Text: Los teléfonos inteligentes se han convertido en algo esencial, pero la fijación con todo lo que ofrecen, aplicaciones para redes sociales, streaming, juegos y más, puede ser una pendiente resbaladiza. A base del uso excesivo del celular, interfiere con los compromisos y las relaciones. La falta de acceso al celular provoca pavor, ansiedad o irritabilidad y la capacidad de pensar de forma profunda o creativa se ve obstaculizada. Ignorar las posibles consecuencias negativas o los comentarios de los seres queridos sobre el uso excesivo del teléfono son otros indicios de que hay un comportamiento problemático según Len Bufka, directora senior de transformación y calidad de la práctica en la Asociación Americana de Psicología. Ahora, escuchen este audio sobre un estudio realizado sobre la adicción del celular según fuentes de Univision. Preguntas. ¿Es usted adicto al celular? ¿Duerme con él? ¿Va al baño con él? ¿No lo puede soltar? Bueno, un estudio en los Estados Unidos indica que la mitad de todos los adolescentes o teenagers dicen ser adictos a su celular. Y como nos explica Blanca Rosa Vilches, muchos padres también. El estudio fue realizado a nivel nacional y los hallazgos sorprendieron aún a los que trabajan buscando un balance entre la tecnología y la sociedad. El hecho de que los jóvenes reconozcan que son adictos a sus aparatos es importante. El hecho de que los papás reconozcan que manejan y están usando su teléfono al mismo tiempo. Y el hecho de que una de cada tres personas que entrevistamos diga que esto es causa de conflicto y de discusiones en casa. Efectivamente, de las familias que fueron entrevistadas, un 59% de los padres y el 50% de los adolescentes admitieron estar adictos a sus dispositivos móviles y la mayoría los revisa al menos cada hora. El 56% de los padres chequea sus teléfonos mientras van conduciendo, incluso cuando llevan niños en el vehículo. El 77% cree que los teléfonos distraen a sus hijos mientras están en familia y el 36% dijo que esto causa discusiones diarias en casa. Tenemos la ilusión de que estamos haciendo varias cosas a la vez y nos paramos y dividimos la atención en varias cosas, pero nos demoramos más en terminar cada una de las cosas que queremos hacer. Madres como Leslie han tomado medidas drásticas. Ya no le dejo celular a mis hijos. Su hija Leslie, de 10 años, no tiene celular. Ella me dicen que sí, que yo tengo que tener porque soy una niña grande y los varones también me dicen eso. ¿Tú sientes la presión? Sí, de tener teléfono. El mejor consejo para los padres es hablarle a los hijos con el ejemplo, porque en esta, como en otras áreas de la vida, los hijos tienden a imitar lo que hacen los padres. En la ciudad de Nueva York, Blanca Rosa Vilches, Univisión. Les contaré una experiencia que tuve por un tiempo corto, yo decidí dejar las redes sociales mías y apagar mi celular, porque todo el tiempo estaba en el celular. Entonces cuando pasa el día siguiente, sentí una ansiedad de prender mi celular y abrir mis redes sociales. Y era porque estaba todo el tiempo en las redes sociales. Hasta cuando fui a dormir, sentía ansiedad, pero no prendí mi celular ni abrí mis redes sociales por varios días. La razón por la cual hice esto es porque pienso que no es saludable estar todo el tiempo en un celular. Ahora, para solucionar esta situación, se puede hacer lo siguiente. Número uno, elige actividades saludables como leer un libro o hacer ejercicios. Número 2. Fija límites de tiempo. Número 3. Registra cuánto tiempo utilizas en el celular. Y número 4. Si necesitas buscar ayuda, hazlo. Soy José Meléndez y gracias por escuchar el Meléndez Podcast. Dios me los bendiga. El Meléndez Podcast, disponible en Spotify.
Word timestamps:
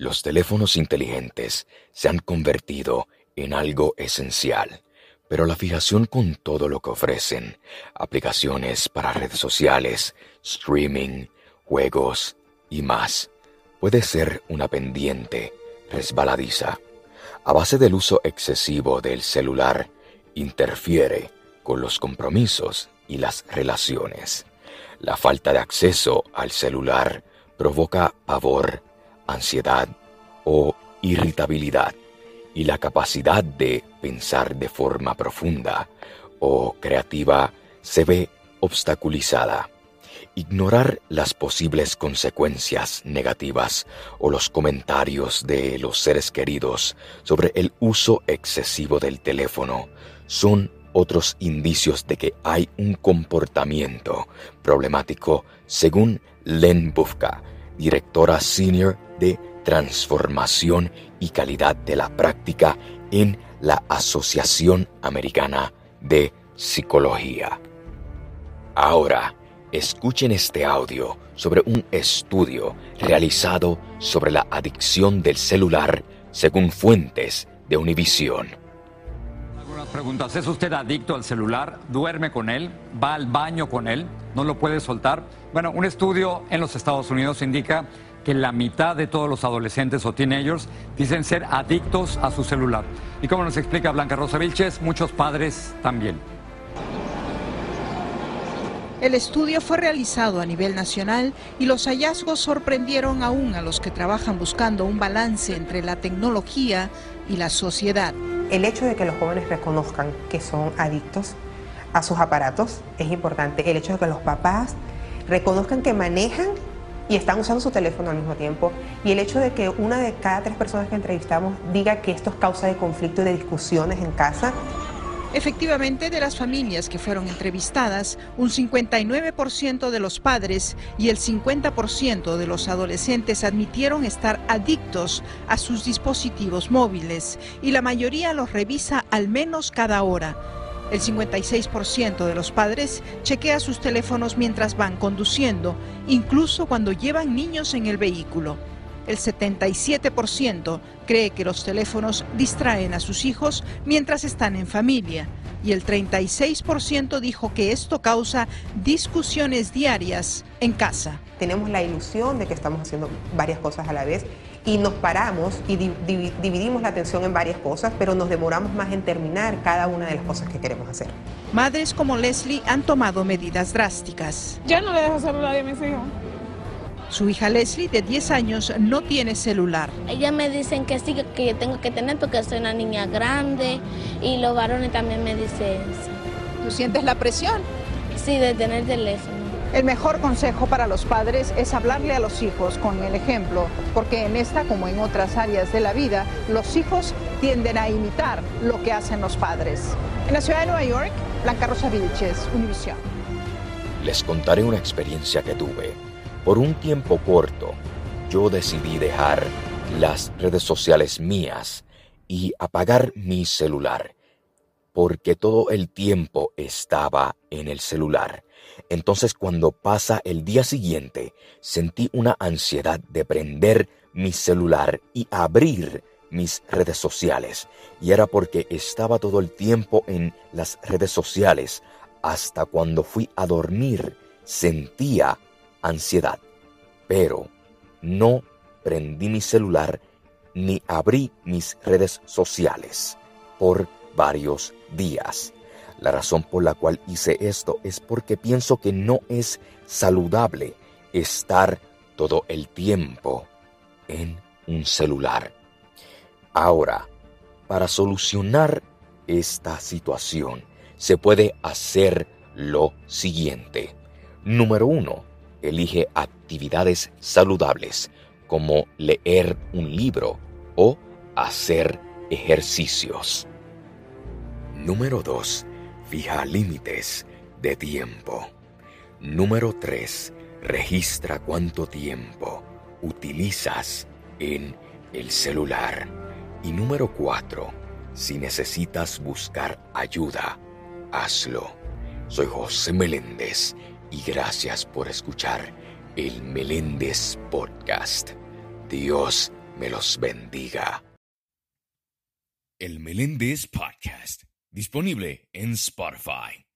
Los 0.00 0.22
teléfonos 0.22 0.76
inteligentes 0.76 1.66
se 1.92 2.08
han 2.08 2.20
convertido 2.20 3.06
en 3.36 3.52
algo 3.52 3.92
esencial, 3.98 4.80
pero 5.28 5.44
la 5.44 5.56
fijación 5.56 6.06
con 6.06 6.36
todo 6.36 6.70
lo 6.70 6.80
que 6.80 6.88
ofrecen, 6.88 7.58
aplicaciones 7.92 8.88
para 8.88 9.12
redes 9.12 9.38
sociales, 9.38 10.14
streaming, 10.42 11.26
juegos 11.66 12.38
y 12.70 12.80
más, 12.80 13.30
puede 13.78 14.00
ser 14.00 14.42
una 14.48 14.68
pendiente 14.68 15.52
resbaladiza. 15.90 16.78
A 17.44 17.52
base 17.52 17.76
del 17.76 17.92
uso 17.92 18.22
excesivo 18.24 19.02
del 19.02 19.20
celular, 19.20 19.90
interfiere 20.34 21.30
con 21.62 21.82
los 21.82 21.98
compromisos 21.98 22.88
y 23.06 23.18
las 23.18 23.44
relaciones. 23.50 24.46
La 24.98 25.18
falta 25.18 25.52
de 25.52 25.58
acceso 25.58 26.24
al 26.32 26.52
celular 26.52 27.22
provoca 27.58 28.14
pavor, 28.24 28.82
ansiedad 29.32 29.88
o 30.44 30.74
irritabilidad 31.02 31.94
y 32.54 32.64
la 32.64 32.78
capacidad 32.78 33.44
de 33.44 33.84
pensar 34.00 34.56
de 34.56 34.68
forma 34.68 35.14
profunda 35.14 35.88
o 36.40 36.74
creativa 36.80 37.52
se 37.82 38.04
ve 38.04 38.28
obstaculizada. 38.60 39.70
Ignorar 40.34 41.00
las 41.08 41.34
posibles 41.34 41.96
consecuencias 41.96 43.02
negativas 43.04 43.86
o 44.18 44.30
los 44.30 44.48
comentarios 44.48 45.46
de 45.46 45.78
los 45.78 45.98
seres 45.98 46.30
queridos 46.30 46.96
sobre 47.22 47.52
el 47.54 47.72
uso 47.80 48.22
excesivo 48.26 48.98
del 48.98 49.20
teléfono 49.20 49.88
son 50.26 50.70
otros 50.92 51.36
indicios 51.40 52.06
de 52.06 52.16
que 52.16 52.34
hay 52.42 52.68
un 52.76 52.94
comportamiento 52.94 54.28
problemático 54.62 55.44
según 55.66 56.20
Len 56.44 56.92
Bufka, 56.92 57.42
directora 57.80 58.38
senior 58.40 58.98
de 59.18 59.38
transformación 59.64 60.92
y 61.18 61.30
calidad 61.30 61.74
de 61.74 61.96
la 61.96 62.14
práctica 62.14 62.76
en 63.10 63.38
la 63.62 63.82
Asociación 63.88 64.86
Americana 65.00 65.72
de 66.02 66.32
Psicología. 66.54 67.58
Ahora, 68.74 69.34
escuchen 69.72 70.30
este 70.30 70.64
audio 70.64 71.16
sobre 71.34 71.62
un 71.64 71.82
estudio 71.90 72.76
realizado 72.98 73.78
sobre 73.98 74.30
la 74.30 74.46
adicción 74.50 75.22
del 75.22 75.36
celular 75.36 76.04
según 76.32 76.70
fuentes 76.70 77.48
de 77.68 77.78
Univision. 77.78 78.59
Preguntas. 79.88 80.36
¿Es 80.36 80.46
usted 80.46 80.72
adicto 80.72 81.14
al 81.14 81.24
celular? 81.24 81.78
¿Duerme 81.88 82.30
con 82.30 82.50
él? 82.50 82.70
¿Va 83.02 83.14
al 83.14 83.26
baño 83.26 83.68
con 83.68 83.88
él? 83.88 84.06
¿No 84.34 84.44
lo 84.44 84.58
puede 84.58 84.80
soltar? 84.80 85.22
Bueno, 85.52 85.70
un 85.70 85.84
estudio 85.84 86.42
en 86.50 86.60
los 86.60 86.76
Estados 86.76 87.10
Unidos 87.10 87.42
indica 87.42 87.86
que 88.24 88.34
la 88.34 88.52
mitad 88.52 88.94
de 88.94 89.06
todos 89.06 89.28
los 89.28 89.44
adolescentes 89.44 90.04
o 90.04 90.12
teenagers 90.12 90.68
dicen 90.96 91.24
ser 91.24 91.44
adictos 91.50 92.18
a 92.22 92.30
su 92.30 92.44
celular. 92.44 92.84
Y 93.22 93.28
como 93.28 93.44
nos 93.44 93.56
explica 93.56 93.90
Blanca 93.90 94.16
Rosa 94.16 94.38
Vilches, 94.38 94.82
muchos 94.82 95.10
padres 95.12 95.74
también. 95.82 96.18
El 99.00 99.14
estudio 99.14 99.62
fue 99.62 99.78
realizado 99.78 100.40
a 100.40 100.46
nivel 100.46 100.74
nacional 100.74 101.32
y 101.58 101.64
los 101.64 101.86
hallazgos 101.86 102.38
sorprendieron 102.38 103.22
aún 103.22 103.54
a 103.54 103.62
los 103.62 103.80
que 103.80 103.90
trabajan 103.90 104.38
buscando 104.38 104.84
un 104.84 104.98
balance 104.98 105.56
entre 105.56 105.82
la 105.82 105.96
tecnología 105.96 106.90
y 107.28 107.36
la 107.36 107.48
sociedad. 107.48 108.12
El 108.50 108.64
hecho 108.64 108.84
de 108.84 108.96
que 108.96 109.04
los 109.04 109.14
jóvenes 109.16 109.48
reconozcan 109.48 110.12
que 110.28 110.40
son 110.40 110.72
adictos 110.76 111.34
a 111.92 112.02
sus 112.02 112.18
aparatos 112.18 112.80
es 112.98 113.10
importante. 113.10 113.70
El 113.70 113.76
hecho 113.76 113.92
de 113.92 114.00
que 114.00 114.06
los 114.08 114.18
papás 114.18 114.74
reconozcan 115.28 115.82
que 115.82 115.92
manejan 115.92 116.48
y 117.08 117.14
están 117.14 117.38
usando 117.38 117.60
su 117.60 117.70
teléfono 117.70 118.10
al 118.10 118.16
mismo 118.16 118.34
tiempo. 118.34 118.72
Y 119.04 119.12
el 119.12 119.20
hecho 119.20 119.38
de 119.38 119.52
que 119.52 119.68
una 119.68 119.98
de 119.98 120.14
cada 120.14 120.42
tres 120.42 120.56
personas 120.56 120.88
que 120.88 120.96
entrevistamos 120.96 121.54
diga 121.72 122.02
que 122.02 122.10
esto 122.10 122.30
es 122.30 122.36
causa 122.36 122.66
de 122.66 122.76
conflicto 122.76 123.22
y 123.22 123.26
de 123.26 123.34
discusiones 123.34 124.00
en 124.00 124.10
casa. 124.10 124.52
Efectivamente, 125.32 126.10
de 126.10 126.18
las 126.18 126.36
familias 126.36 126.88
que 126.88 126.98
fueron 126.98 127.28
entrevistadas, 127.28 128.18
un 128.36 128.50
59% 128.50 129.90
de 129.90 130.00
los 130.00 130.18
padres 130.18 130.76
y 130.98 131.08
el 131.08 131.18
50% 131.18 132.36
de 132.36 132.46
los 132.48 132.66
adolescentes 132.66 133.44
admitieron 133.44 134.04
estar 134.04 134.40
adictos 134.48 135.22
a 135.46 135.56
sus 135.56 135.84
dispositivos 135.84 136.72
móviles 136.72 137.38
y 137.62 137.70
la 137.70 137.80
mayoría 137.80 138.32
los 138.32 138.52
revisa 138.52 139.04
al 139.12 139.28
menos 139.28 139.70
cada 139.70 140.02
hora. 140.02 140.36
El 140.90 141.00
56% 141.00 142.26
de 142.26 142.34
los 142.34 142.50
padres 142.50 143.00
chequea 143.22 143.60
sus 143.60 143.80
teléfonos 143.80 144.36
mientras 144.36 144.76
van 144.76 144.96
conduciendo, 144.96 145.76
incluso 146.08 146.66
cuando 146.66 146.90
llevan 146.90 147.36
niños 147.36 147.74
en 147.74 147.86
el 147.86 147.98
vehículo. 147.98 148.56
El 149.06 149.16
77% 149.16 150.80
cree 151.06 151.30
que 151.30 151.44
los 151.44 151.64
teléfonos 151.64 152.24
distraen 152.36 152.94
a 152.94 153.00
sus 153.00 153.24
hijos 153.24 153.64
mientras 153.84 154.24
están 154.24 154.56
en 154.56 154.66
familia 154.66 155.28
y 155.62 155.72
el 155.72 155.84
36% 155.84 157.20
dijo 157.20 157.52
que 157.54 157.72
esto 157.72 158.00
causa 158.00 158.48
discusiones 158.82 159.72
diarias 159.72 160.44
en 160.60 160.72
casa. 160.72 161.18
Tenemos 161.38 161.68
la 161.68 161.82
ilusión 161.82 162.38
de 162.38 162.46
que 162.46 162.54
estamos 162.54 162.80
haciendo 162.80 163.10
varias 163.36 163.58
cosas 163.58 163.88
a 163.88 163.92
la 163.92 164.04
vez 164.04 164.24
y 164.64 164.78
nos 164.78 164.92
paramos 164.94 165.60
y 165.68 165.76
dividimos 165.76 166.82
la 166.82 166.88
atención 166.88 167.24
en 167.24 167.32
varias 167.32 167.58
cosas, 167.58 167.92
pero 167.98 168.14
nos 168.14 168.28
demoramos 168.28 168.72
más 168.74 168.92
en 168.92 169.02
terminar 169.02 169.62
cada 169.62 169.86
una 169.86 170.06
de 170.06 170.16
las 170.16 170.24
cosas 170.24 170.48
que 170.48 170.58
queremos 170.58 170.88
hacer. 170.88 171.08
Madres 171.52 171.94
como 171.94 172.16
Leslie 172.16 172.62
han 172.66 172.82
tomado 172.82 173.24
medidas 173.24 173.72
drásticas. 173.72 174.60
Ya 174.66 174.80
no 174.80 174.92
le 174.92 175.02
dejo 175.02 175.18
celular 175.18 175.56
a 175.56 175.62
mis 175.62 175.80
hijos. 175.80 176.02
Su 177.10 177.28
hija 177.28 177.48
Leslie, 177.48 177.88
de 177.88 178.02
10 178.02 178.30
años, 178.30 178.72
no 178.78 179.02
tiene 179.02 179.34
celular. 179.34 179.90
Ella 180.08 180.30
me 180.30 180.48
dicen 180.48 180.86
que 180.86 181.00
sí, 181.00 181.16
que 181.34 181.46
yo 181.46 181.56
tengo 181.56 181.80
que 181.80 181.90
tener 181.90 182.16
porque 182.18 182.40
soy 182.44 182.58
una 182.58 182.72
niña 182.72 183.06
grande 183.06 183.80
y 184.22 184.38
los 184.38 184.54
varones 184.54 184.92
también 184.92 185.24
me 185.24 185.34
dicen 185.34 185.82
eso. 185.90 186.10
¿Tú 186.64 186.70
sientes 186.70 187.02
la 187.02 187.16
presión? 187.16 187.62
Sí, 188.16 188.38
de 188.38 188.54
tener 188.54 188.84
teléfono. 188.84 189.40
El 189.72 189.82
mejor 189.82 190.20
consejo 190.20 190.66
para 190.66 190.86
los 190.86 191.04
padres 191.04 191.52
es 191.56 191.74
hablarle 191.74 192.14
a 192.14 192.20
los 192.20 192.42
hijos 192.42 192.78
con 192.78 193.02
el 193.02 193.16
ejemplo, 193.16 193.66
porque 193.92 194.24
en 194.26 194.36
esta, 194.36 194.62
como 194.62 194.86
en 194.86 195.00
otras 195.00 195.36
áreas 195.36 195.72
de 195.72 195.80
la 195.80 195.92
vida, 195.92 196.26
los 196.48 196.76
hijos 196.76 197.12
tienden 197.40 197.76
a 197.76 197.88
imitar 197.88 198.40
lo 198.62 198.80
que 198.84 198.92
hacen 198.92 199.20
los 199.20 199.36
padres. 199.36 199.96
En 200.28 200.34
la 200.34 200.40
ciudad 200.40 200.60
de 200.60 200.66
Nueva 200.66 200.84
York, 200.84 201.12
Blanca 201.42 201.66
Rosa 201.66 201.88
Vilches, 201.88 202.48
Univisión. 202.54 202.96
Les 204.04 204.22
contaré 204.22 204.62
una 204.62 204.76
experiencia 204.76 205.42
que 205.42 205.54
tuve 205.54 206.09
por 206.44 206.58
un 206.58 206.74
tiempo 206.74 207.18
corto, 207.24 207.72
yo 208.30 208.48
decidí 208.48 208.98
dejar 208.98 209.46
las 209.98 210.32
redes 210.38 210.62
sociales 210.62 211.20
mías 211.20 211.84
y 212.28 212.52
apagar 212.58 213.12
mi 213.14 213.44
celular, 213.44 214.14
porque 214.92 215.36
todo 215.36 215.70
el 215.70 215.88
tiempo 215.88 216.52
estaba 216.56 217.36
en 217.50 217.68
el 217.68 217.80
celular. 217.80 218.44
Entonces 218.88 219.34
cuando 219.34 219.72
pasa 219.72 220.20
el 220.24 220.44
día 220.44 220.64
siguiente, 220.64 221.34
sentí 221.60 222.08
una 222.12 222.36
ansiedad 222.38 223.00
de 223.08 223.24
prender 223.24 223.88
mi 224.12 224.32
celular 224.32 225.00
y 225.12 225.26
abrir 225.30 226.04
mis 226.30 226.62
redes 226.70 226.96
sociales. 226.96 227.68
Y 228.00 228.12
era 228.12 228.26
porque 228.26 228.66
estaba 228.70 229.18
todo 229.18 229.40
el 229.40 229.50
tiempo 229.50 230.04
en 230.06 230.32
las 230.52 230.78
redes 230.82 231.10
sociales. 231.10 231.82
Hasta 232.22 232.64
cuando 232.64 233.02
fui 233.02 233.28
a 233.34 233.46
dormir, 233.46 234.16
sentía 234.44 235.38
ansiedad, 235.82 236.38
pero 237.08 237.48
no 238.02 238.42
prendí 238.82 239.28
mi 239.28 239.40
celular 239.40 240.00
ni 240.54 240.82
abrí 240.86 241.30
mis 241.44 241.76
redes 241.84 242.20
sociales 242.24 243.16
por 243.58 243.88
varios 244.16 244.74
días. 244.96 245.52
La 246.00 246.10
razón 246.10 246.42
por 246.42 246.64
la 246.64 246.74
cual 246.74 247.00
hice 247.06 247.36
esto 247.40 247.78
es 247.84 248.00
porque 248.00 248.36
pienso 248.36 248.78
que 248.78 248.92
no 248.92 249.20
es 249.28 249.60
saludable 249.86 250.74
estar 251.12 251.78
todo 252.16 252.44
el 252.48 252.68
tiempo 252.68 253.46
en 254.08 254.38
un 254.66 254.84
celular. 254.84 255.52
Ahora, 256.52 257.06
para 257.66 257.86
solucionar 257.86 258.82
esta 259.26 259.78
situación, 259.78 260.64
se 260.96 261.16
puede 261.16 261.54
hacer 261.62 262.26
lo 262.54 262.92
siguiente. 263.06 263.94
Número 264.44 264.86
uno, 264.86 265.24
elige 265.62 266.08
actividades 266.14 267.10
saludables 267.20 268.10
como 268.46 268.86
leer 268.98 269.56
un 269.72 269.94
libro 269.94 270.38
o 270.76 270.98
hacer 271.36 272.00
ejercicios. 272.30 273.46
Número 274.74 275.22
2. 275.22 275.66
Fija 276.08 276.44
límites 276.44 277.26
de 277.62 277.76
tiempo. 277.76 278.48
Número 279.20 279.72
3. 279.72 280.32
Registra 280.62 281.38
cuánto 281.38 281.86
tiempo 281.86 282.62
utilizas 283.02 284.06
en 284.38 284.74
el 285.12 285.30
celular. 285.30 286.08
Y 286.62 286.72
número 286.72 287.12
4. 287.12 287.72
Si 288.14 288.38
necesitas 288.38 289.20
buscar 289.20 289.78
ayuda, 289.94 290.58
hazlo. 291.12 291.70
Soy 292.28 292.46
José 292.46 292.92
Meléndez 292.92 293.74
y 294.10 294.22
gracias 294.22 294.84
por 294.84 295.08
escuchar 295.08 295.74
el 296.16 296.42
Meléndez 296.42 297.38
Podcast. 297.50 298.30
Dios 298.88 299.52
me 299.78 299.90
los 299.90 300.18
bendiga. 300.18 301.02
El 302.78 302.98
Meléndez 303.00 303.66
Podcast, 303.66 304.44
disponible 304.70 305.48
en 305.52 305.72
Spotify. 305.72 306.69